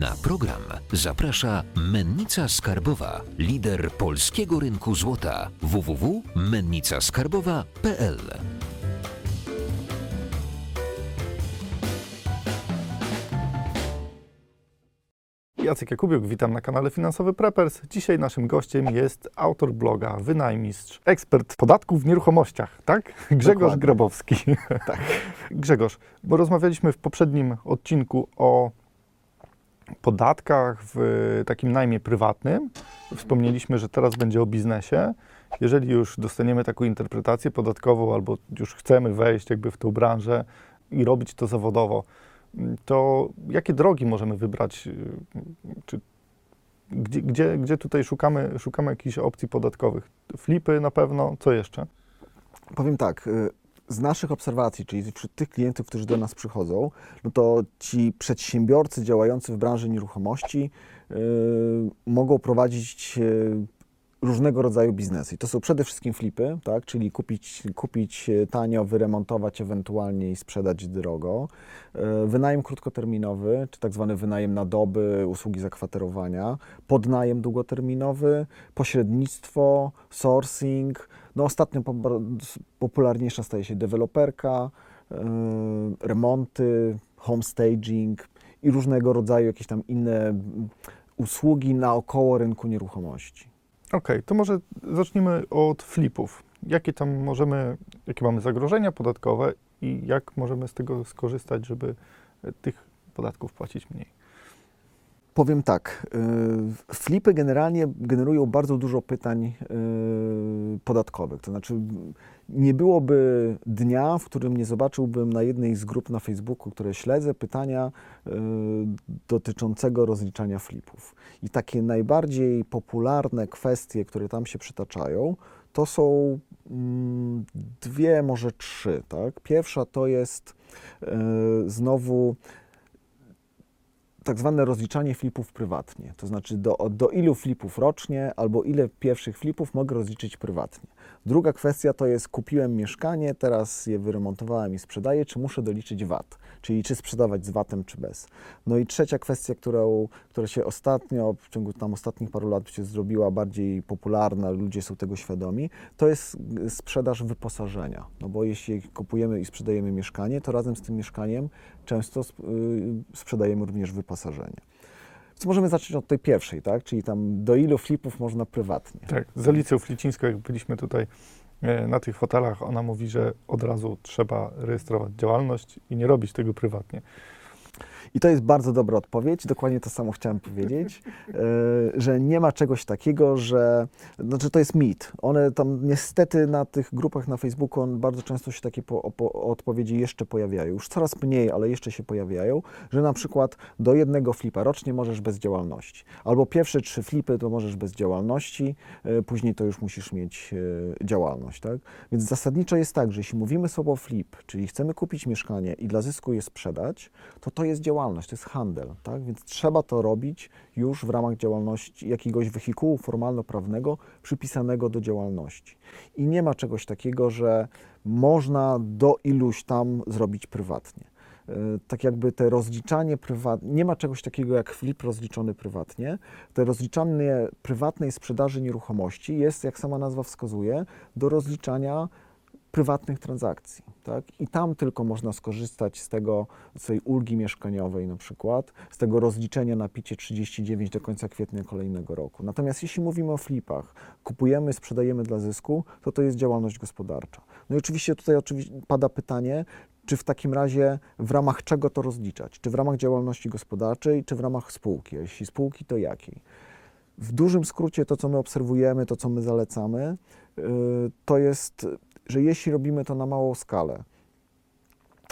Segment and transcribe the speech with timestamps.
[0.00, 0.62] Na program
[0.92, 8.18] zaprasza Mennica Skarbowa, lider polskiego rynku złota www.mennicaskarbowa.pl.
[15.58, 17.80] Jacek Jakubiuk, witam na kanale Finansowy Preppers.
[17.90, 23.02] Dzisiaj naszym gościem jest autor bloga, wynajmistrz, ekspert podatków w nieruchomościach, tak?
[23.30, 23.80] Grzegorz Dokładnie.
[23.80, 24.34] Grabowski.
[24.86, 25.00] Tak.
[25.50, 28.70] Grzegorz, bo rozmawialiśmy w poprzednim odcinku o
[30.02, 32.70] podatkach w takim najmie prywatnym.
[33.16, 35.14] Wspomnieliśmy, że teraz będzie o biznesie.
[35.60, 40.44] Jeżeli już dostaniemy taką interpretację podatkową albo już chcemy wejść jakby w tą branżę
[40.90, 42.04] i robić to zawodowo,
[42.84, 44.88] to jakie drogi możemy wybrać?
[45.86, 46.00] Czy,
[46.90, 50.10] gdzie, gdzie, gdzie tutaj szukamy, szukamy jakichś opcji podatkowych?
[50.36, 51.86] Flipy na pewno, co jeszcze?
[52.74, 53.50] Powiem tak, y,
[53.90, 56.90] z naszych obserwacji, czyli wśród tych klientów, którzy do nas przychodzą,
[57.24, 60.70] no to ci przedsiębiorcy działający w branży nieruchomości
[61.10, 61.14] y,
[62.06, 63.66] mogą prowadzić y,
[64.22, 65.34] różnego rodzaju biznesy.
[65.34, 66.84] I to są przede wszystkim flipy, tak?
[66.84, 71.48] czyli kupić, kupić tanio, wyremontować ewentualnie i sprzedać drogo.
[71.96, 81.08] Y, Wynajem krótkoterminowy, czy tak zwany wynajem na doby, usługi zakwaterowania, podnajem długoterminowy, pośrednictwo, sourcing.
[81.36, 82.20] No ostatnio po-
[82.78, 84.70] popularniejsza staje się deweloperka,
[85.12, 85.16] y,
[86.00, 88.28] remonty, homestaging
[88.62, 90.34] i różnego rodzaju jakieś tam inne
[91.16, 93.48] usługi naokoło rynku nieruchomości.
[93.92, 94.58] Okej, to może
[94.92, 96.42] zacznijmy od flipów.
[96.66, 101.94] Jakie tam możemy, jakie mamy zagrożenia podatkowe i jak możemy z tego skorzystać, żeby
[102.44, 102.84] e, tych
[103.14, 104.19] podatków płacić mniej?
[105.34, 106.06] Powiem tak,
[106.90, 109.54] y, flipy generalnie generują bardzo dużo pytań y,
[110.84, 111.40] podatkowych.
[111.40, 111.80] To znaczy,
[112.48, 117.34] nie byłoby dnia, w którym nie zobaczyłbym na jednej z grup na Facebooku, które śledzę,
[117.34, 117.92] pytania
[118.26, 118.30] y,
[119.28, 121.14] dotyczącego rozliczania flipów.
[121.42, 125.36] I takie najbardziej popularne kwestie, które tam się przytaczają,
[125.72, 126.38] to są
[126.70, 127.44] mm,
[127.80, 129.02] dwie, może trzy.
[129.08, 129.40] Tak?
[129.40, 130.54] Pierwsza to jest
[131.66, 132.36] znowu
[134.24, 136.14] tak zwane rozliczanie flipów prywatnie.
[136.16, 140.88] To znaczy do, do ilu flipów rocznie albo ile pierwszych flipów mogę rozliczyć prywatnie.
[141.26, 146.38] Druga kwestia to jest kupiłem mieszkanie, teraz je wyremontowałem i sprzedaję, czy muszę doliczyć VAT,
[146.60, 148.28] czyli czy sprzedawać z VAT-em, czy bez.
[148.66, 152.84] No i trzecia kwestia, którą, która się ostatnio, w ciągu tam ostatnich paru lat się
[152.84, 156.36] zrobiła bardziej popularna, ludzie są tego świadomi, to jest
[156.66, 158.06] y, sprzedaż wyposażenia.
[158.20, 161.48] No bo jeśli kupujemy i sprzedajemy mieszkanie, to razem z tym mieszkaniem
[161.90, 162.24] często y,
[163.14, 164.60] sprzedajemy również wyposażenie.
[165.28, 166.84] Więc możemy zacząć od tej pierwszej, tak?
[166.84, 169.00] Czyli tam do ilu flipów można prywatnie.
[169.06, 171.06] Tak, z Alicją Flicińską, jak byliśmy tutaj
[171.62, 176.32] e, na tych fotelach, ona mówi, że od razu trzeba rejestrować działalność i nie robić
[176.32, 177.02] tego prywatnie.
[178.14, 179.46] I to jest bardzo dobra odpowiedź.
[179.46, 181.34] Dokładnie to samo chciałem powiedzieć, e,
[181.94, 183.88] że nie ma czegoś takiego, że.
[184.18, 185.12] Znaczy, to jest mit.
[185.22, 189.32] One tam niestety na tych grupach na Facebooku on bardzo często się takie po, po,
[189.32, 190.72] odpowiedzi jeszcze pojawiają.
[190.72, 195.20] Już coraz mniej, ale jeszcze się pojawiają, że na przykład do jednego flipa rocznie możesz
[195.20, 196.04] bez działalności.
[196.24, 200.54] Albo pierwsze trzy flipy to możesz bez działalności, e, później to już musisz mieć
[201.02, 201.60] e, działalność.
[201.60, 201.78] Tak?
[202.12, 205.88] Więc zasadniczo jest tak, że jeśli mówimy sobie o flip, czyli chcemy kupić mieszkanie i
[205.88, 207.10] dla zysku je sprzedać,
[207.40, 209.24] to to jest działalność, to jest handel, tak?
[209.24, 215.76] Więc trzeba to robić już w ramach działalności jakiegoś wehikułu formalno-prawnego przypisanego do działalności.
[216.16, 217.68] I nie ma czegoś takiego, że
[218.04, 221.04] można do iluś tam zrobić prywatnie.
[221.48, 221.54] E,
[221.88, 226.18] Tak jakby te rozliczanie prywatne, nie ma czegoś takiego jak flip rozliczony prywatnie.
[226.54, 230.84] Te rozliczanie prywatnej sprzedaży nieruchomości jest, jak sama nazwa wskazuje,
[231.16, 232.08] do rozliczania
[232.70, 233.84] prywatnych transakcji.
[234.02, 234.24] Tak?
[234.40, 236.46] I tam tylko można skorzystać z tego,
[236.78, 241.64] z tej ulgi mieszkaniowej na przykład, z tego rozliczenia na picie 39 do końca kwietnia
[241.64, 242.42] kolejnego roku.
[242.42, 243.94] Natomiast jeśli mówimy o flipach,
[244.24, 247.42] kupujemy, sprzedajemy dla zysku, to to jest działalność gospodarcza.
[247.70, 249.64] No i oczywiście tutaj oczywiście pada pytanie,
[250.06, 252.60] czy w takim razie w ramach czego to rozliczać?
[252.60, 255.16] Czy w ramach działalności gospodarczej, czy w ramach spółki?
[255.16, 256.40] Jeśli spółki, to jakiej?
[257.18, 260.16] W dużym skrócie to, co my obserwujemy, to, co my zalecamy,
[260.56, 260.64] yy,
[261.24, 261.86] to jest,
[262.30, 264.02] że jeśli robimy to na małą skalę,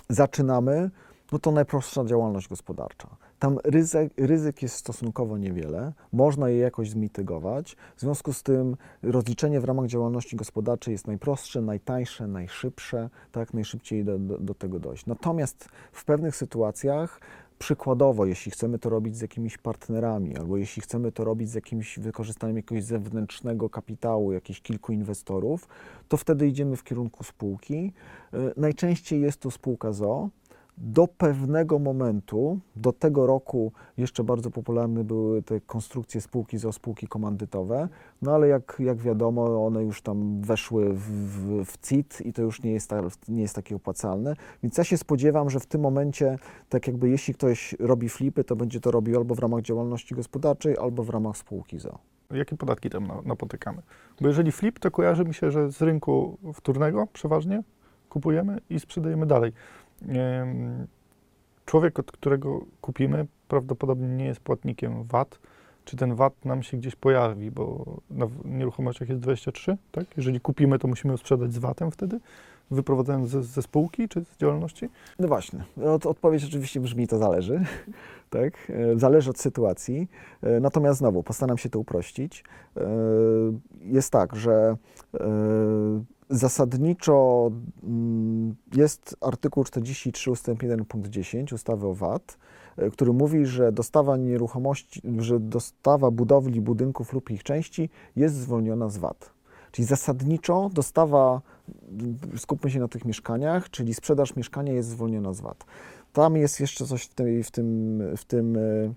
[0.09, 0.91] zaczynamy,
[1.33, 3.09] no to najprostsza działalność gospodarcza.
[3.39, 7.77] Tam ryzyk, ryzyk jest stosunkowo niewiele, można je jakoś zmitygować.
[7.97, 14.05] W związku z tym rozliczenie w ramach działalności gospodarczej jest najprostsze, najtańsze, najszybsze, tak, najszybciej
[14.05, 15.07] do, do, do tego dojść.
[15.07, 17.21] Natomiast w pewnych sytuacjach
[17.59, 21.99] Przykładowo, jeśli chcemy to robić z jakimiś partnerami, albo jeśli chcemy to robić z jakimś
[21.99, 25.69] wykorzystaniem jakiegoś zewnętrznego kapitału, jakichś kilku inwestorów,
[26.09, 27.93] to wtedy idziemy w kierunku spółki.
[28.35, 30.29] Y, Najczęściej jest to spółka ZO,
[30.81, 37.09] do pewnego momentu, do tego roku jeszcze bardzo popularne były te konstrukcje spółki za spółki
[37.09, 37.89] komandytowe,
[38.23, 42.43] no ale jak, jak wiadomo, one już tam weszły w, w, w CIT i to
[42.43, 42.93] już nie jest,
[43.29, 44.35] nie jest takie opłacalne.
[44.63, 46.39] Więc ja się spodziewam, że w tym momencie,
[46.69, 50.77] tak jakby jeśli ktoś robi flipy, to będzie to robił albo w ramach działalności gospodarczej,
[50.79, 51.99] albo w ramach spółki ZO.
[52.31, 53.83] Jakie podatki tam na- napotykamy?
[54.21, 57.63] Bo jeżeli flip, to kojarzy mi się, że z rynku wtórnego przeważnie
[58.09, 59.53] kupujemy i sprzedajemy dalej.
[61.67, 65.39] Człowiek, od którego kupimy, prawdopodobnie nie jest płatnikiem VAT.
[65.85, 70.07] Czy ten VAT nam się gdzieś pojawi, bo na nieruchomościach jest 23, tak?
[70.17, 72.21] Jeżeli kupimy, to musimy sprzedać z VAT-em wtedy,
[72.71, 74.89] wyprowadzając ze, ze spółki czy z działalności?
[75.19, 77.65] No właśnie, od, odpowiedź oczywiście brzmi to zależy,
[78.31, 78.53] tak?
[78.71, 80.09] E, Zależy od sytuacji.
[80.43, 82.45] E, Natomiast znowu postaram się to uprościć.
[82.77, 82.83] E,
[83.83, 84.77] Jest tak, że
[86.31, 87.51] zasadniczo
[87.83, 90.49] mm, jest artykuł 43 ust.
[90.63, 92.39] 1 punkt 10 ustawy o VAT,
[92.93, 98.99] który mówi, że dostawa nieruchomości, że dostawa budowli, budynków lub ich części jest zwolniona z
[98.99, 99.38] VAT.
[99.79, 101.41] Czyli zasadniczo dostawa,
[102.37, 105.65] skupmy się na tych mieszkaniach, czyli sprzedaż mieszkania jest zwolniona z VAT.
[106.13, 108.95] Tam jest jeszcze coś w, tej, w tym, w tym e,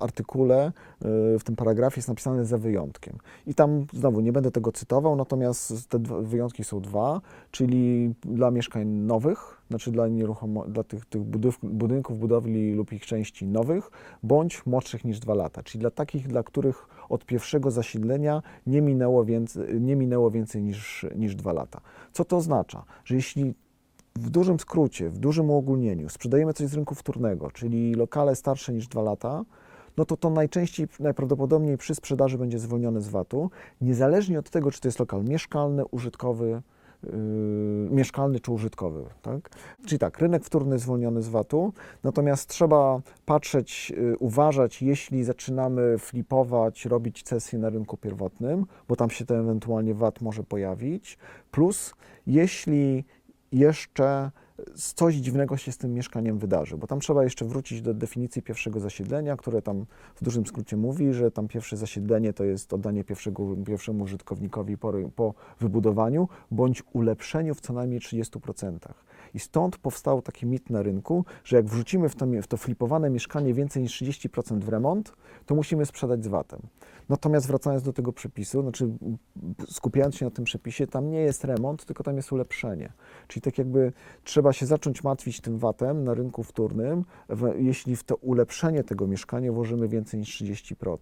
[0.00, 0.72] artykule, e,
[1.38, 3.18] w tym paragrafie jest napisane za wyjątkiem.
[3.46, 7.20] I tam znowu nie będę tego cytował, natomiast te wyjątki są dwa,
[7.50, 11.22] czyli dla mieszkań nowych, znaczy dla, nieruchomo, dla tych, tych
[11.62, 13.90] budynków, budowli lub ich części nowych,
[14.22, 19.24] bądź młodszych niż dwa lata, czyli dla takich, dla których od pierwszego zasiedlenia nie minęło
[19.24, 21.80] więcej, nie minęło więcej niż, niż dwa lata.
[22.12, 22.84] Co to oznacza?
[23.04, 23.54] Że jeśli
[24.14, 28.88] w dużym skrócie, w dużym uogólnieniu sprzedajemy coś z rynku wtórnego, czyli lokale starsze niż
[28.88, 29.44] dwa lata,
[29.96, 33.50] no to to najczęściej, najprawdopodobniej przy sprzedaży będzie zwolnione z VAT-u,
[33.80, 36.62] niezależnie od tego, czy to jest lokal mieszkalny, użytkowy,
[37.90, 39.04] mieszkalny czy użytkowy.
[39.22, 39.50] Tak?
[39.86, 41.72] Czyli tak, rynek wtórny zwolniony z VAT-u,
[42.04, 49.10] natomiast trzeba patrzeć, yy, uważać, jeśli zaczynamy flipować, robić cesję na rynku pierwotnym, bo tam
[49.10, 51.18] się to ewentualnie VAT może pojawić,
[51.50, 51.94] plus
[52.26, 53.04] jeśli
[53.52, 54.30] jeszcze
[54.74, 58.80] coś dziwnego się z tym mieszkaniem wydarzy, bo tam trzeba jeszcze wrócić do definicji pierwszego
[58.80, 63.56] zasiedlenia, które tam w dużym skrócie mówi, że tam pierwsze zasiedlenie to jest oddanie pierwszego,
[63.66, 68.78] pierwszemu użytkownikowi po, po wybudowaniu bądź ulepszeniu w co najmniej 30%.
[69.36, 73.10] I stąd powstał taki mit na rynku, że jak wrzucimy w to, w to flipowane
[73.10, 75.12] mieszkanie więcej niż 30% w remont,
[75.46, 76.60] to musimy sprzedać z VAT-em.
[77.08, 78.88] Natomiast wracając do tego przepisu, znaczy
[79.68, 82.92] skupiając się na tym przepisie, tam nie jest remont, tylko tam jest ulepszenie.
[83.28, 83.92] Czyli tak jakby
[84.24, 87.04] trzeba się zacząć martwić tym VAT-em na rynku wtórnym,
[87.56, 90.96] jeśli w to ulepszenie tego mieszkania włożymy więcej niż 30%.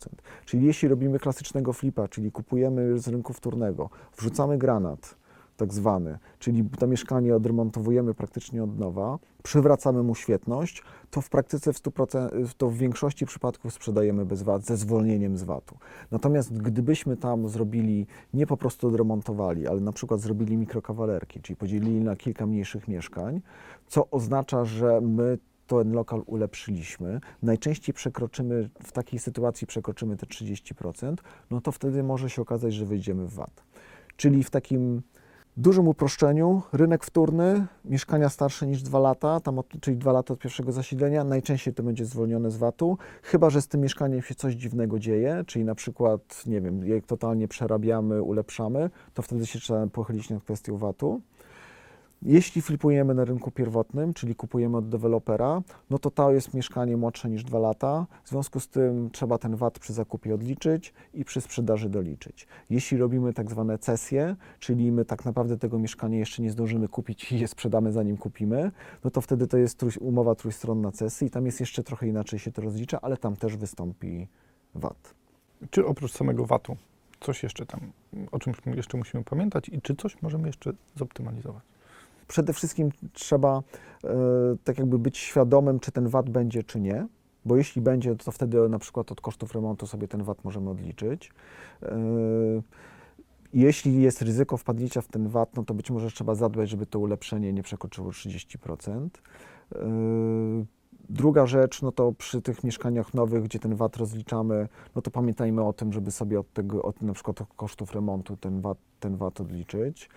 [0.45, 5.24] Czyli jeśli robimy klasycznego flipa, czyli kupujemy z rynku wtórnego, wrzucamy granat,
[5.57, 11.73] tak zwany, czyli to mieszkanie odremontowujemy praktycznie od nowa, przywracamy mu świetność, to w praktyce
[11.73, 15.77] w 100%, to w większości przypadków sprzedajemy bez VAT, ze zwolnieniem z VAT-u.
[16.11, 22.01] Natomiast gdybyśmy tam zrobili, nie po prostu odremontowali, ale na przykład zrobili mikrokawalerki, czyli podzielili
[22.01, 23.41] na kilka mniejszych mieszkań,
[23.87, 31.15] co oznacza, że my ten lokal ulepszyliśmy, najczęściej przekroczymy, w takiej sytuacji przekroczymy te 30%,
[31.51, 33.65] no to wtedy może się okazać, że wyjdziemy w VAT.
[34.17, 35.03] Czyli w takim
[35.57, 40.41] dużym uproszczeniu, rynek wtórny, mieszkania starsze niż 2 lata, tam od, czyli 2 lata od
[40.41, 44.55] pierwszego zasiedlenia, najczęściej to będzie zwolnione z VAT-u, chyba że z tym mieszkaniem się coś
[44.55, 49.87] dziwnego dzieje, czyli na przykład, nie wiem, je totalnie przerabiamy, ulepszamy, to wtedy się trzeba
[49.87, 51.21] pochylić nad kwestią VAT-u.
[52.25, 57.31] Jeśli flipujemy na rynku pierwotnym, czyli kupujemy od dewelopera, no to to jest mieszkanie młodsze
[57.31, 58.07] niż 2 lata.
[58.25, 62.47] W związku z tym trzeba ten VAT przy zakupie odliczyć i przy sprzedaży doliczyć.
[62.71, 67.33] Jeśli robimy tak zwane cesje, czyli my tak naprawdę tego mieszkania jeszcze nie zdążymy kupić
[67.33, 68.71] i je sprzedamy zanim kupimy,
[69.05, 72.39] no to wtedy to jest trój, umowa trójstronna cesji i tam jest jeszcze trochę inaczej
[72.39, 74.29] się to rozlicza, ale tam też wystąpi
[74.75, 75.15] VAT.
[75.71, 76.77] Czy oprócz samego VAT-u
[77.21, 77.81] coś jeszcze tam,
[78.33, 81.74] o czymś jeszcze musimy pamiętać i czy coś możemy jeszcze zoptymalizować?
[82.29, 83.63] Przede wszystkim trzeba
[84.05, 84.17] e,
[84.65, 87.07] tak jakby być świadomym, czy ten VAT będzie, czy nie.
[87.45, 91.33] Bo jeśli będzie, to wtedy na przykład od kosztów remontu sobie ten VAT możemy odliczyć.
[91.83, 91.99] E,
[93.53, 96.99] jeśli jest ryzyko wpadnięcia w ten VAT, no to być może trzeba zadbać, żeby to
[96.99, 99.09] ulepszenie nie przekroczyło 30%.
[99.75, 100.65] E,
[101.09, 105.65] Druga rzecz, no to przy tych mieszkaniach nowych, gdzie ten VAT rozliczamy, no to pamiętajmy
[105.65, 109.41] o tym, żeby sobie od tego, od na przykład kosztów remontu ten VAT, ten VAT
[109.41, 110.11] odliczyć.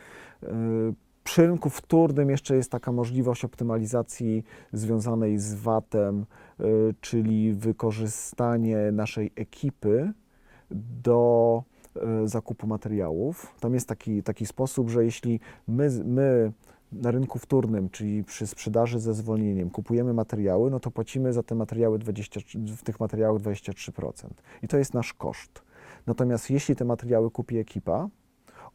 [1.28, 4.44] Przy rynku wtórnym jeszcze jest taka możliwość optymalizacji
[4.74, 6.26] związanej z VAT-em,
[6.60, 6.64] y,
[7.02, 10.14] czyli wykorzystanie naszej ekipy
[10.72, 11.64] do
[12.24, 13.56] y, zakupu materiałów.
[13.60, 16.52] Tam jest taki, taki sposób, że jeśli my, my
[16.92, 21.56] na rynku wtórnym, czyli przy sprzedaży ze zwolnieniem, kupujemy materiały, no to płacimy za te
[21.56, 22.40] materiały 20,
[22.78, 24.28] w tych materiałach 23%.
[24.64, 25.62] I to jest nasz koszt.
[26.06, 28.10] Natomiast jeśli te materiały kupi ekipa,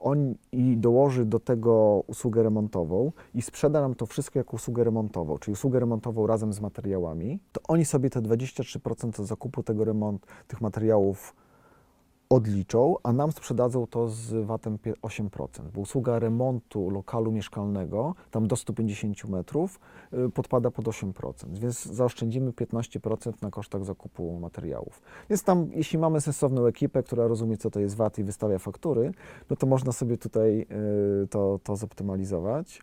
[0.02, 5.38] on i dołoży do tego usługę remontową i sprzeda nam to wszystko jako usługę remontową,
[5.38, 10.26] czyli usługę remontową razem z materiałami, to oni sobie te 23% od zakupu tego remont,
[10.48, 11.34] tych materiałów
[12.32, 18.46] odliczą, a nam sprzedadzą to z VAT-em pie- 8%, bo usługa remontu lokalu mieszkalnego, tam
[18.46, 19.80] do 150 metrów,
[20.12, 25.02] y, podpada pod 8%, więc zaoszczędzimy 15% na kosztach zakupu materiałów.
[25.30, 29.12] Więc tam, jeśli mamy sensowną ekipę, która rozumie, co to jest VAT i wystawia faktury,
[29.50, 30.66] no to można sobie tutaj
[31.24, 32.82] y, to, to zoptymalizować.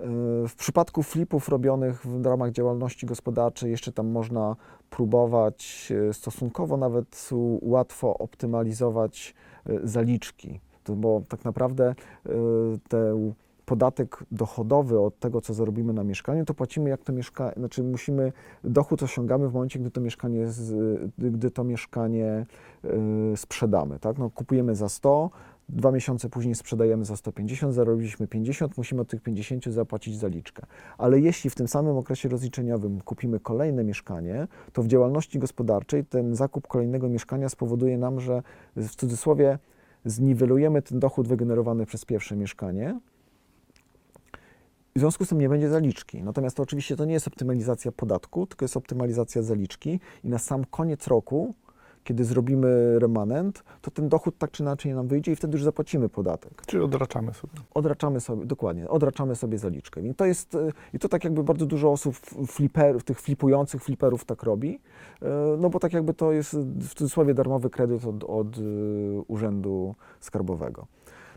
[0.00, 4.56] Y, W przypadku flipów robionych w ramach działalności gospodarczej jeszcze tam można
[4.90, 7.30] próbować y, stosunkowo nawet
[7.62, 9.34] łatwo optymalizować
[9.70, 11.94] y, zaliczki, bo tak naprawdę
[12.88, 13.32] ten
[13.66, 18.32] podatek dochodowy od tego, co zarobimy na mieszkaniu, to płacimy jak to mieszkanie, znaczy musimy,
[18.64, 22.46] dochód osiągamy w momencie, gdy to mieszkanie, z, gdy to mieszkanie
[23.36, 24.18] sprzedamy, tak?
[24.18, 25.30] No, kupujemy za 100,
[25.72, 30.66] Dwa miesiące później sprzedajemy za 150, zarobiliśmy 50, musimy od tych 50 zapłacić zaliczkę.
[30.98, 36.34] Ale jeśli w tym samym okresie rozliczeniowym kupimy kolejne mieszkanie, to w działalności gospodarczej ten
[36.34, 38.42] zakup kolejnego mieszkania spowoduje nam, że
[38.76, 39.58] w cudzysłowie
[40.04, 43.00] zniwelujemy ten dochód wygenerowany przez pierwsze mieszkanie.
[44.96, 46.22] W związku z tym nie będzie zaliczki.
[46.22, 50.64] Natomiast to oczywiście to nie jest optymalizacja podatku, tylko jest optymalizacja zaliczki i na sam
[50.64, 51.54] koniec roku
[52.10, 56.08] kiedy zrobimy remanent, to ten dochód tak czy inaczej nam wyjdzie i wtedy już zapłacimy
[56.08, 56.62] podatek.
[56.66, 57.52] Czyli odraczamy sobie.
[57.74, 60.00] Odraczamy sobie, dokładnie, odraczamy sobie zaliczkę.
[60.02, 64.24] I to jest, y, i to tak jakby bardzo dużo osób fliperów, tych flipujących fliperów
[64.24, 64.80] tak robi,
[65.22, 65.26] y,
[65.58, 68.60] no bo tak jakby to jest w cudzysłowie darmowy kredyt od, od y,
[69.28, 70.86] Urzędu Skarbowego.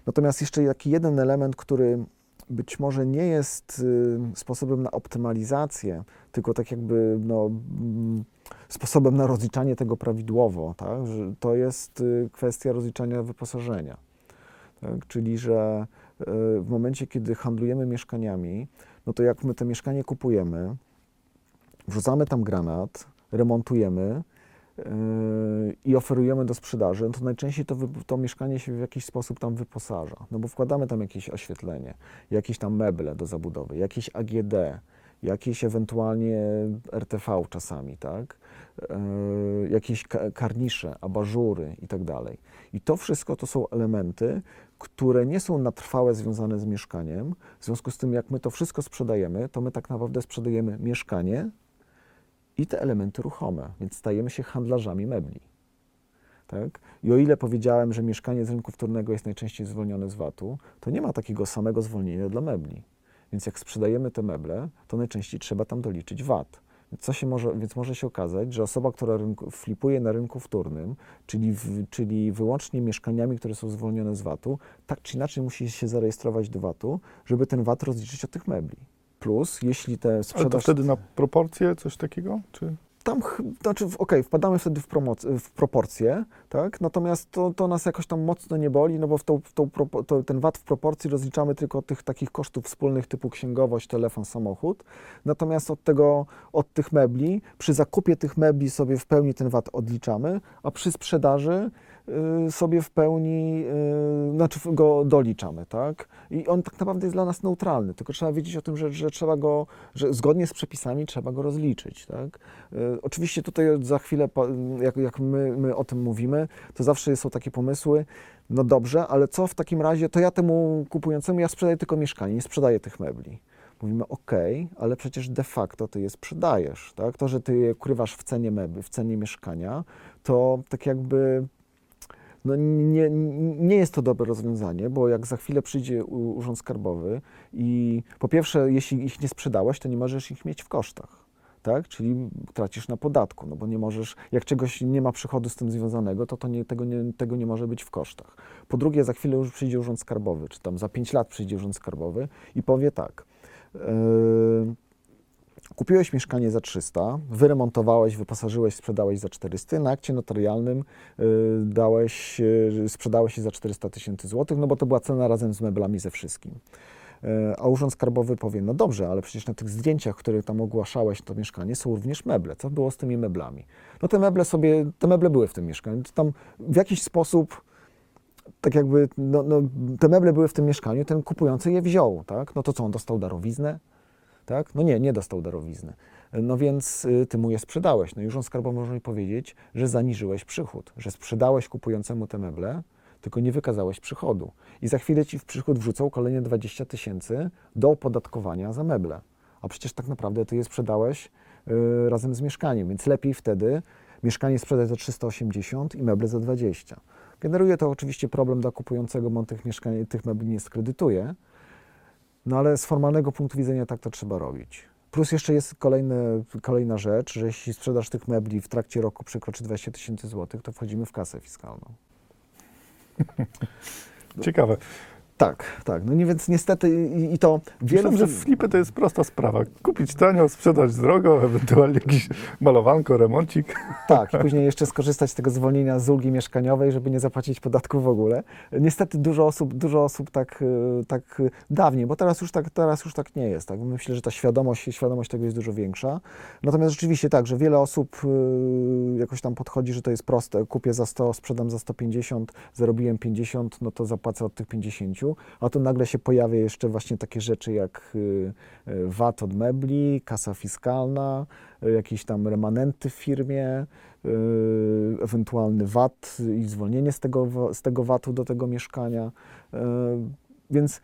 [0.06, 2.06] Natomiast jeszcze taki jeden element, który
[2.50, 8.24] być może nie jest y, sposobem na optymalizację, tylko tak jakby no, mm,
[8.70, 11.00] sposobem na rozliczanie tego prawidłowo, tak?
[11.40, 13.98] to jest y, kwestia rozliczania wyposażenia.
[14.82, 15.08] Tak?
[15.08, 15.88] Czyli, że
[16.22, 16.26] y,
[16.62, 18.68] w momencie, kiedy handlujemy mieszkaniami,
[19.06, 20.76] no to jak my to mieszkanie kupujemy,
[21.88, 24.24] wrzucamy tam granat, remontujemy
[25.86, 27.76] i oferujemy do sprzedaży, no to najczęściej to,
[28.06, 30.16] to mieszkanie się w jakiś sposób tam wyposaża.
[30.32, 31.94] No bo wkładamy tam jakieś oświetlenie,
[32.32, 34.54] jakieś tam meble do zabudowy, jakieś AGD,
[35.24, 36.42] jakieś ewentualnie
[36.92, 38.38] RTV czasami, tak?
[39.62, 42.38] Yy, jakieś ka- karnisze, abażury i tak dalej.
[42.74, 44.42] I to wszystko to są elementy,
[44.78, 47.36] które nie są na trwałe związane z mieszkaniem.
[47.60, 51.50] W związku z tym, jak my to wszystko sprzedajemy, to my tak naprawdę sprzedajemy mieszkanie
[52.58, 55.40] i te elementy ruchome, więc stajemy się handlarzami mebli.
[56.48, 56.80] Tak?
[57.04, 60.92] I o ile powiedziałem, że mieszkanie z rynku wtórnego jest najczęściej zwolnione z VAT-u, to
[60.92, 62.82] nie ma takiego samego zwolnienia dla mebli.
[63.32, 66.64] Więc jak sprzedajemy te meble, to najczęściej trzeba tam doliczyć VAT.
[67.00, 70.96] Co się może, więc może się okazać, że osoba, która rynku, flipuje na rynku wtórnym,
[71.26, 75.88] czyli, w, czyli wyłącznie mieszkaniami, które są zwolnione z VAT-u, tak czy inaczej musi się
[75.88, 78.78] zarejestrować do VAT-u, żeby ten VAT rozliczyć od tych mebli.
[79.24, 80.64] Plus, jeśli te Ale to sprzedaż...
[80.64, 82.40] wtedy na proporcje coś takiego?
[82.52, 82.76] Czy?
[83.04, 83.22] Tam,
[83.62, 86.82] znaczy, okej, wpadamy wtedy w, promoc- w proporcje, tak?
[86.82, 89.70] Natomiast to, to nas jakoś tam mocno nie boli, no bo w tą, w tą
[90.08, 94.26] to, ten VAT w proporcji rozliczamy tylko od tych takich kosztów wspólnych typu księgowość, telefon,
[94.26, 94.84] samochód.
[95.26, 99.70] Natomiast od tego, od tych mebli, przy zakupie tych mebli sobie w pełni ten VAT
[99.74, 101.72] odliczamy, a przy sprzedaży
[102.50, 103.66] sobie w pełni,
[104.32, 106.08] y, znaczy go doliczamy, tak?
[106.32, 109.10] I on tak naprawdę jest dla nas neutralny, tylko trzeba wiedzieć o tym, że, że
[109.10, 112.40] trzeba go, że zgodnie z przepisami trzeba go rozliczyć, tak?
[112.74, 114.30] Y, Oczywiście tutaj za chwilę,
[114.82, 118.06] jak, jak my, my o tym mówimy, to zawsze są takie pomysły,
[118.50, 122.34] no dobrze, ale co w takim razie, to ja temu kupującemu, ja sprzedaję tylko mieszkanie,
[122.34, 123.40] nie sprzedaję tych mebli.
[123.82, 124.32] Mówimy, ok,
[124.78, 127.18] ale przecież de facto ty je sprzedajesz, tak?
[127.18, 129.84] To, że ty je ukrywasz w cenie mebli, w cenie mieszkania,
[130.24, 131.48] to tak jakby
[132.46, 133.10] no nie,
[133.60, 137.22] nie jest to dobre rozwiązanie, bo jak za chwilę przyjdzie Urząd Skarbowy
[137.54, 141.24] i po pierwsze, jeśli ich nie sprzedałeś, to nie możesz ich mieć w kosztach.
[141.62, 141.88] Tak?
[141.88, 145.72] Czyli tracisz na podatku, no bo nie możesz, jak czegoś nie ma przychodu z tym
[145.72, 148.38] związanego, to, to nie, tego, nie, tego nie może być w kosztach.
[148.68, 151.76] Po drugie, za chwilę już przyjdzie Urząd Skarbowy, czy tam za 5 lat przyjdzie Urząd
[151.76, 153.26] Skarbowy i powie tak.
[153.76, 153.82] Yy,
[155.76, 161.24] Kupiłeś mieszkanie za 300, wyremontowałeś, wyposażyłeś, sprzedałeś za 400, na akcie notarialnym y,
[161.66, 165.62] dałeś, y, sprzedałeś je za 400 tysięcy złotych, no bo to była cena razem z
[165.62, 166.52] meblami ze wszystkim.
[167.24, 167.28] Y,
[167.58, 171.36] A Urząd Skarbowy powie, no dobrze, ale przecież na tych zdjęciach, które tam ogłaszałeś to
[171.36, 172.56] mieszkanie, są również meble.
[172.56, 173.66] Co było z tymi meblami?
[174.02, 176.02] No te meble sobie, te meble były w tym mieszkaniu.
[176.14, 177.62] Tam w jakiś sposób
[178.62, 179.62] tak jakby no, no,
[180.00, 182.56] te meble były w tym mieszkaniu, ten kupujący je wziął, tak?
[182.56, 183.80] No to co, on dostał darowiznę?
[184.46, 184.76] Tak?
[184.76, 185.94] No nie, nie dostał darowizny.
[186.34, 188.16] No więc y, ty mu je sprzedałeś.
[188.16, 192.82] No już on skarbowy może mi powiedzieć, że zaniżyłeś przychód, że sprzedałeś kupującemu te meble,
[193.22, 194.52] tylko nie wykazałeś przychodu.
[194.82, 199.22] I za chwilę ci w przychód wrzucą kolejne 20 tysięcy do opodatkowania za meble.
[199.62, 201.32] A przecież tak naprawdę ty je sprzedałeś
[201.68, 203.82] y, razem z mieszkaniem, więc lepiej wtedy
[204.24, 207.00] mieszkanie sprzedać za 380 i meble za 20.
[207.40, 211.36] Generuje to oczywiście problem dla kupującego, bo on tych, mieszkań, tych mebli nie skredytuje,
[212.46, 214.86] no ale z formalnego punktu widzenia tak to trzeba robić.
[215.12, 219.64] Plus jeszcze jest kolejny, kolejna rzecz, że jeśli sprzedaż tych mebli w trakcie roku przekroczy
[219.64, 221.86] 20 tysięcy złotych, to wchodzimy w kasę fiskalną.
[224.42, 224.78] Ciekawe.
[225.46, 226.06] Tak, tak.
[226.06, 228.12] No nie, więc niestety i, i to wielu...
[228.12, 229.60] Myślę, że flipy to jest prosta sprawa.
[229.84, 232.30] Kupić tanio, sprzedać drogo, ewentualnie jakiś
[232.62, 233.76] malowanko, remoncik.
[234.08, 238.00] Tak, i później jeszcze skorzystać z tego zwolnienia z ulgi mieszkaniowej, żeby nie zapłacić podatku
[238.00, 238.44] w ogóle.
[238.72, 243.14] Niestety dużo osób, dużo osób tak, y, tak dawniej, bo teraz już tak, teraz już
[243.14, 243.68] tak nie jest.
[243.68, 243.80] Tak?
[243.80, 246.20] Myślę, że ta świadomość, świadomość tego jest dużo większa.
[246.64, 250.66] Natomiast rzeczywiście tak, że wiele osób y, jakoś tam podchodzi, że to jest proste.
[250.66, 255.18] Kupię za 100, sprzedam za 150, zarobiłem 50, no to zapłacę od tych 50.
[255.60, 258.54] A tu nagle się pojawia jeszcze właśnie takie rzeczy jak y,
[258.88, 261.46] y, VAT od mebli, kasa fiskalna,
[261.84, 263.86] y, jakieś tam remanenty w firmie,
[265.22, 269.32] ewentualny VAT i zwolnienie z tego, z tego VAT-u do tego mieszkania.
[270.70, 271.02] Więc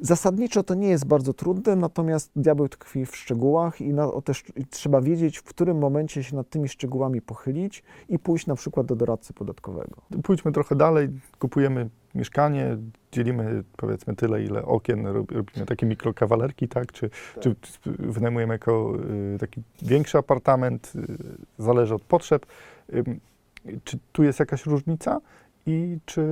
[0.00, 4.66] zasadniczo to nie jest bardzo trudne, natomiast diabeł tkwi w szczegółach i, na, też, i
[4.66, 8.96] trzeba wiedzieć, w którym momencie się nad tymi szczegółami pochylić i pójść na przykład do
[8.96, 9.96] doradcy podatkowego.
[10.22, 12.76] Pójdźmy trochę dalej, kupujemy mieszkanie,
[13.12, 16.92] dzielimy powiedzmy tyle, ile okien, rob- robimy takie mikrokawalerki, tak?
[16.92, 17.10] Czy,
[17.40, 18.92] czy wynajmujemy jako
[19.34, 22.46] y, taki większy apartament, y, zależy od potrzeb.
[23.84, 25.20] Czy tu jest jakaś różnica?
[25.66, 26.22] I czy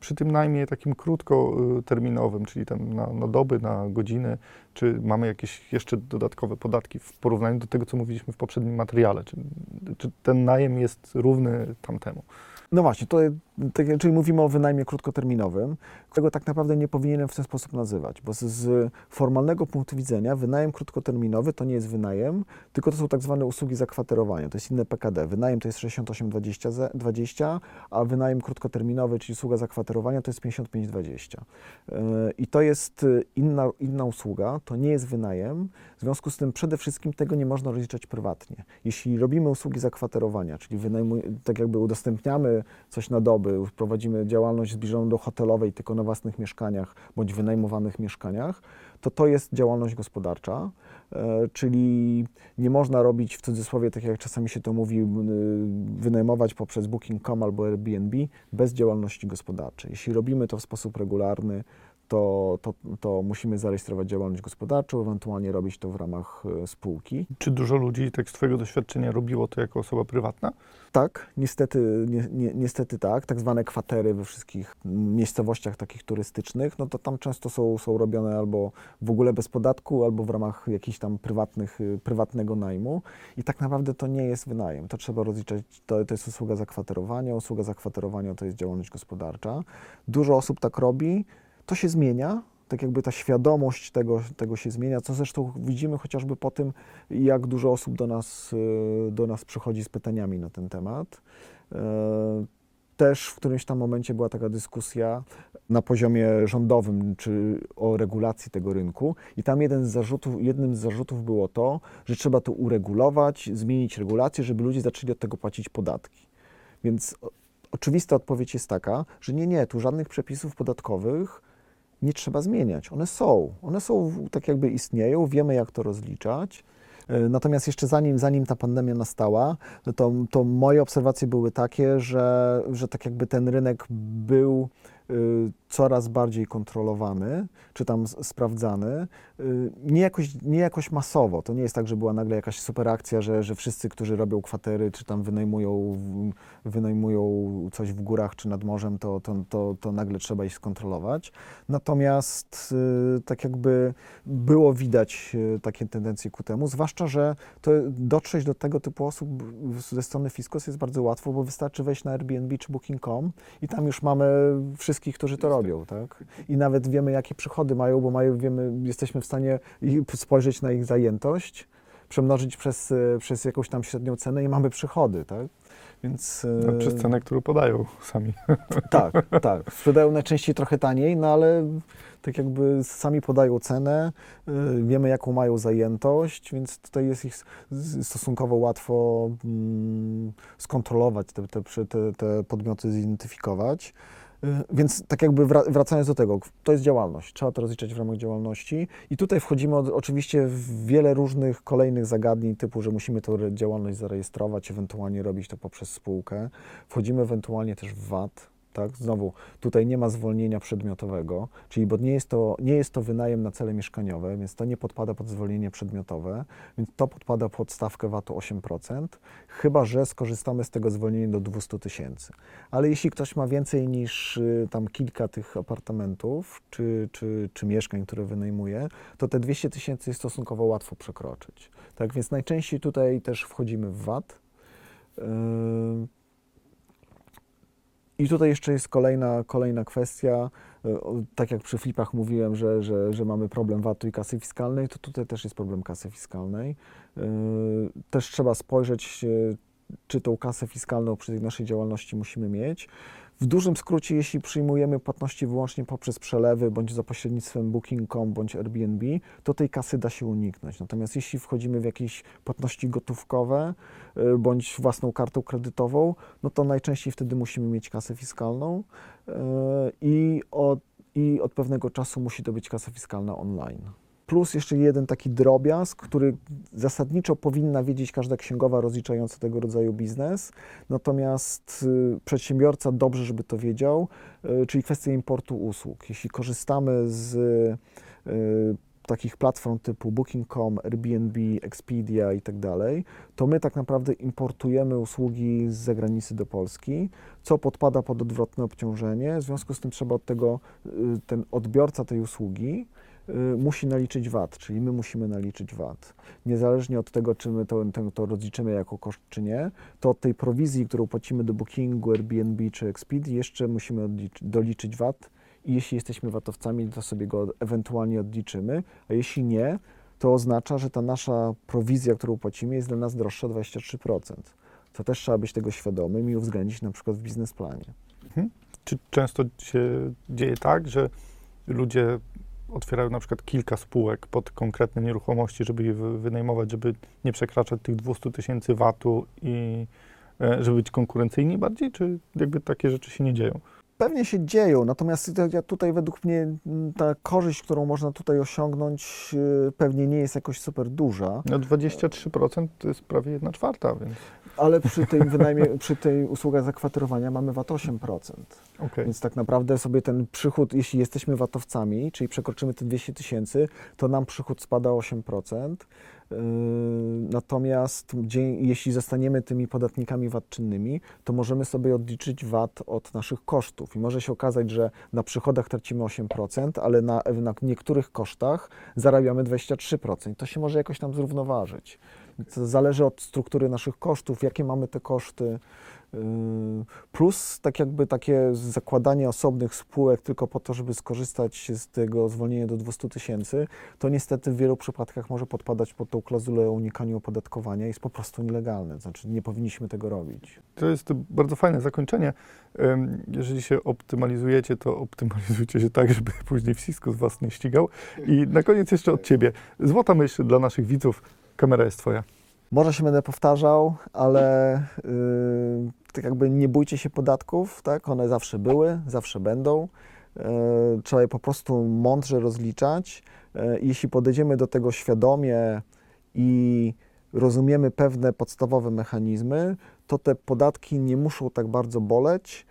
[0.00, 4.38] przy tym najmie takim krótkoterminowym, czyli tam na, na doby, na godziny,
[4.74, 9.24] czy mamy jakieś jeszcze dodatkowe podatki w porównaniu do tego, co mówiliśmy w poprzednim materiale?
[9.24, 9.36] Czy,
[9.98, 12.22] czy ten najem jest równy tamtemu?
[12.72, 13.32] No właśnie, to, tak,
[13.98, 15.76] czyli mówimy o wynajmie krótkoterminowym,
[16.10, 20.72] którego tak naprawdę nie powinienem w ten sposób nazywać, bo z, formalnego punktu widzenia wynajem
[20.72, 24.84] krótkoterminowy to nie jest wynajem, tylko to są tak zwane usługi zakwaterowania, to jest inne
[24.84, 25.26] PKD.
[25.26, 27.60] Wynajem to jest 68,20, za- 20,
[27.90, 31.38] a wynajem krótkoterminowy, czyli usługa zakwaterowania to jest 55,20.
[31.88, 31.96] Yy,
[32.38, 36.52] I to jest y, inna, inna usługa, to nie jest wynajem, w związku z tym
[36.52, 38.64] przede wszystkim tego nie można rozliczać prywatnie.
[38.84, 45.08] Jeśli robimy usługi zakwaterowania, czyli wynajmuj, tak jakby udostępniamy coś na doby, prowadzimy działalność zbliżoną
[45.08, 48.62] do hotelowej tylko na własnych mieszkaniach bądź wynajmowanych mieszkaniach,
[49.00, 50.70] to to jest działalność gospodarcza,
[51.12, 52.26] e, czyli
[52.58, 55.04] nie można robić w cudzysłowie, tak jak czasami się to mówi, y,
[56.00, 58.16] wynajmować poprzez Booking.com albo Airbnb
[58.52, 59.90] bez działalności gospodarczej.
[59.90, 61.64] Jeśli robimy to w sposób regularny,
[62.12, 67.26] to, to, to musimy zarejestrować działalność gospodarczą, ewentualnie robić to w ramach e, spółki.
[67.38, 70.52] Czy dużo ludzi, tak z Twojego doświadczenia, robiło to jako osoba prywatna?
[70.92, 73.26] Tak, niestety, ni, ni, niestety tak.
[73.26, 78.38] Tak zwane kwatery we wszystkich miejscowościach takich turystycznych, no to tam często są, są robione
[78.38, 78.72] albo
[79.02, 83.02] w ogóle bez podatku, albo w ramach jakichś tam prywatnych, y, prywatnego najmu.
[83.36, 84.88] I tak naprawdę to nie jest wynajem.
[84.88, 87.34] To trzeba rozliczać, to, to jest usługa zakwaterowania.
[87.34, 89.62] Usługa zakwaterowania to jest działalność gospodarcza.
[90.08, 91.24] Dużo osób tak robi.
[91.66, 96.36] To się zmienia, tak jakby ta świadomość tego, tego się zmienia, co zresztą widzimy chociażby
[96.36, 96.72] po tym,
[97.10, 101.22] jak dużo osób do nas, y, do nas przychodzi z pytaniami na ten temat.
[101.72, 102.44] E,
[102.96, 105.22] Też w którymś tam momencie była taka dyskusja
[105.70, 110.78] na poziomie rządowym, czy o regulacji tego rynku i tam jeden z zarzutów, jednym z
[110.78, 115.68] zarzutów było to, że trzeba to uregulować, zmienić regulacje, żeby ludzie zaczęli od tego płacić
[115.68, 116.26] podatki.
[116.84, 117.16] Więc
[117.72, 121.42] oczywista odpowiedź jest taka, że nie, nie, tu żadnych przepisów podatkowych
[122.02, 122.92] nie trzeba zmieniać.
[122.92, 123.54] One są.
[123.62, 126.64] One są, tak jakby istnieją, wiemy jak to rozliczać.
[127.08, 129.56] E, Natomiast jeszcze zanim, zanim ta pandemia nastała,
[129.96, 134.68] to, to moje obserwacje były takie, że, że tak jakby ten rynek był
[135.68, 139.06] coraz bardziej kontrolowany, czy tam sprawdzany.
[139.40, 141.42] Y, Nie jakoś, nie jakoś masowo.
[141.42, 144.42] To nie jest tak, że była nagle jakaś super akcja, że, że wszyscy, którzy robią
[144.42, 145.98] kwatery, czy tam wynajmują,
[146.64, 147.22] wynajmują
[147.72, 151.32] coś w górach, czy nad morzem, to, to, to, to nagle trzeba ich skontrolować.
[151.68, 152.74] Natomiast
[153.18, 153.94] y, tak jakby
[154.26, 159.28] było widać y, takie tendencje ku temu, zwłaszcza, że to dotrzeć do tego typu osób
[159.90, 163.86] ze strony Fiskus jest bardzo łatwo, bo wystarczy wejść na Airbnb czy Booking.com i tam
[163.86, 164.24] już mamy
[164.92, 166.24] wszystkich, którzy to robią, tak?
[166.48, 169.58] I nawet wiemy, jakie przychody mają, bo mają, wiemy, jesteśmy w stanie
[170.14, 171.68] spojrzeć na ich zajętość,
[172.08, 175.46] przemnożyć przez, e, przez jakąś tam średnią cenę i mamy przychody, tak?
[176.04, 178.32] Więc, e, No, Przez cenę, którą podają sami.
[178.90, 179.72] Tak, tak.
[179.72, 181.64] Sprzedają najczęściej trochę taniej, no ale
[182.22, 184.12] tak jakby sami podają cenę,
[184.48, 184.52] y,
[184.84, 187.34] wiemy jaką mają zajętość, więc tutaj jest ich
[188.02, 191.42] stosunkowo łatwo mm, skontrolować, te,
[191.86, 193.94] te, te podmioty zidentyfikować.
[194.44, 197.98] Y, Więc tak jakby wra- wracając do tego, to jest działalność, trzeba to rozliczać w
[197.98, 203.20] ramach działalności i tutaj wchodzimy od, oczywiście w wiele różnych kolejnych zagadnień typu, że musimy
[203.20, 206.50] tę działalność zarejestrować, ewentualnie robić to poprzez spółkę.
[206.88, 208.96] Wchodzimy ewentualnie też w VAT, tak?
[208.96, 213.42] Znowu, tutaj nie ma zwolnienia przedmiotowego, czyli bo nie jest, to, nie jest to wynajem
[213.42, 216.44] na cele mieszkaniowe, więc to nie podpada pod zwolnienie przedmiotowe,
[216.78, 219.06] więc to podpada pod stawkę VAT-u 8%,
[219.48, 222.32] chyba że skorzystamy z tego zwolnienia do 200 tysięcy.
[222.70, 228.06] Ale jeśli ktoś ma więcej niż y, tam kilka tych apartamentów czy, czy, czy mieszkań,
[228.06, 231.70] które wynajmuje, to te 200 tysięcy jest stosunkowo łatwo przekroczyć.
[231.94, 234.38] Tak więc najczęściej tutaj też wchodzimy w VAT.
[235.18, 235.24] Yy,
[238.22, 240.50] i tutaj jeszcze jest kolejna, kolejna kwestia.
[240.84, 244.88] o, Tak jak przy flipach mówiłem, że, że, że mamy problem VAT-u i kasy fiskalnej,
[244.88, 246.76] to tutaj też jest problem kasy fiskalnej.
[247.18, 247.22] Y,
[248.10, 249.56] Też trzeba spojrzeć, y,
[250.06, 252.88] czy tą kasę fiskalną przy tej naszej działalności musimy mieć.
[253.42, 259.06] W dużym skrócie, jeśli przyjmujemy płatności wyłącznie poprzez przelewy, bądź za pośrednictwem Booking.com, bądź Airbnb,
[259.42, 260.80] to tej kasy da się uniknąć.
[260.80, 263.74] Natomiast jeśli wchodzimy w jakieś płatności gotówkowe,
[264.16, 268.84] y, bądź własną kartą kredytową, no to najczęściej wtedy musimy mieć kasę fiskalną
[269.28, 269.32] y,
[270.00, 270.80] i od,
[271.14, 273.82] i od pewnego czasu musi to być kasa fiskalna online.
[274.26, 276.36] Plus jeszcze jeden taki drobiazg, który
[276.72, 280.52] zasadniczo powinna wiedzieć każda księgowa rozliczająca tego rodzaju biznes,
[280.90, 281.84] natomiast
[282.16, 284.08] y, przedsiębiorca dobrze, żeby to wiedział,
[284.62, 286.08] y, czyli kwestia importu usług.
[286.08, 287.34] Jeśli korzystamy z
[288.26, 293.04] y, takich platform typu Booking.com, Airbnb, Expedia i tak dalej,
[293.36, 297.10] to my tak naprawdę importujemy usługi z zagranicy do Polski,
[297.42, 299.38] co podpada pod odwrotne obciążenie.
[299.38, 300.60] W związku z tym trzeba od tego,
[301.26, 302.86] ten odbiorca tej usługi
[303.58, 306.14] musi naliczyć VAT, czyli my musimy naliczyć VAT.
[306.46, 310.34] Niezależnie od tego, czy my to, to, rozliczymy jako koszt, czy nie, to od tej
[310.34, 314.08] prowizji, którą płacimy do Bookingu, Airbnb czy Expedia, jeszcze musimy
[314.42, 315.30] doliczyć VAT
[315.64, 319.78] i jeśli jesteśmy VAT-owcami, to sobie go ewentualnie odliczymy, a jeśli nie,
[320.18, 324.34] to oznacza, że ta nasza prowizja, którą płacimy, jest dla nas droższa o 23%.
[324.92, 327.84] To też trzeba być tego świadomym i uwzględnić na przykład w biznesplanie.
[328.84, 331.10] Czy często się dzieje tak, że
[331.66, 332.18] ludzie
[332.74, 337.80] otwierają na przykład kilka spółek pod konkretne nieruchomości, żeby je wy- wynajmować, żeby nie przekraczać
[337.82, 339.86] tych 200 tysięcy VAT-u i
[340.40, 343.60] e, żeby być konkurencyjni bardziej, czy jakby takie rzeczy się nie dzieją?
[343.98, 346.56] Pewnie się dzieją, natomiast to- ja tutaj według mnie
[346.96, 349.30] ta korzyść, którą można tutaj osiągnąć,
[349.68, 354.14] y, pewnie nie jest jakoś super duża, No 23% to jest prawie 1 czwarta, więc
[354.56, 358.32] ale przy tej, wynajmie, przy tej usługach zakwaterowania mamy VAT 8%.
[358.78, 359.04] okej.
[359.04, 364.08] Więc tak naprawdę sobie ten przychód, jeśli jesteśmy VAT-owcami, czyli przekroczymy te 200 tysięcy, to
[364.08, 365.76] nam przychód spada o 8%.
[366.30, 366.36] Yy,
[367.30, 373.44] Natomiast dzie- jeśli zostaniemy tymi podatnikami VAT czynnymi, to możemy sobie odliczyć VAT od naszych
[373.44, 373.96] kosztów.
[373.96, 379.44] I może się okazać, że na przychodach tracimy 8%, ale na, na niektórych kosztach zarabiamy
[379.44, 380.34] 23%.
[380.34, 381.98] To się może jakoś tam zrównoważyć.
[382.54, 385.58] To zależy od struktury naszych kosztów, jakie mamy te koszty.
[386.12, 386.20] Yy,
[387.12, 392.66] Plus tak jakby takie zakładanie osobnych spółek tylko po to, żeby skorzystać z tego zwolnienia
[392.66, 393.66] do 200 tysięcy,
[393.98, 398.00] to niestety w wielu przypadkach może podpadać pod tą klauzulę o unikaniu opodatkowania i jest
[398.00, 399.00] po prostu nielegalne.
[399.00, 400.60] Znaczy nie powinniśmy tego robić.
[400.74, 402.32] To jest bardzo fajne zakończenie.
[403.28, 407.88] Jeżeli się optymalizujecie, to optymalizujcie się tak, żeby później wcisku z was nie ścigał.
[408.26, 409.52] I na koniec jeszcze od ciebie.
[409.80, 411.22] Złota myśl dla naszych widzów.
[411.62, 412.24] Kamera jest twoja.
[412.70, 418.08] Może się będę powtarzał, ale yy, tak jakby nie bójcie się podatków, tak?
[418.08, 419.88] One zawsze były, zawsze będą.
[420.36, 420.42] Yy,
[421.04, 423.22] trzeba je po prostu mądrze rozliczać.
[423.54, 425.82] Yy, jeśli podejdziemy do tego świadomie
[426.34, 426.94] i
[427.32, 432.66] rozumiemy pewne podstawowe mechanizmy, to te podatki nie muszą tak bardzo boleć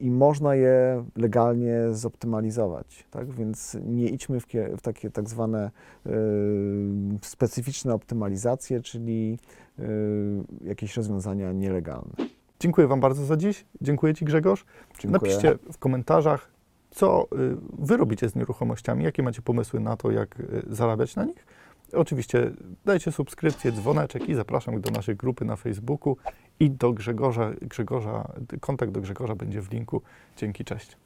[0.00, 3.06] i można je legalnie zoptymalizować.
[3.10, 3.30] Tak?
[3.30, 5.70] Więc nie idźmy w, w takie tak zwane
[6.06, 6.12] yy,
[7.22, 9.38] specyficzne optymalizacje, czyli
[9.78, 9.86] yy,
[10.64, 12.14] jakieś rozwiązania nielegalne.
[12.60, 13.64] Dziękuję wam bardzo za dziś.
[13.80, 14.64] Dziękuję ci Grzegorz.
[14.98, 15.32] Dziękuję.
[15.32, 16.50] Napiszcie w komentarzach,
[16.90, 17.26] co y,
[17.78, 21.46] wy robicie z nieruchomościami, jakie macie pomysły na to, jak y, zarabiać na nich.
[21.92, 22.50] Oczywiście
[22.84, 26.16] dajcie subskrypcję, dzwoneczek i zapraszam do naszej grupy na Facebooku
[26.60, 27.50] i do Grzegorza.
[27.62, 30.02] Grzegorza kontakt do Grzegorza będzie w linku.
[30.36, 30.96] Dzięki, cześć.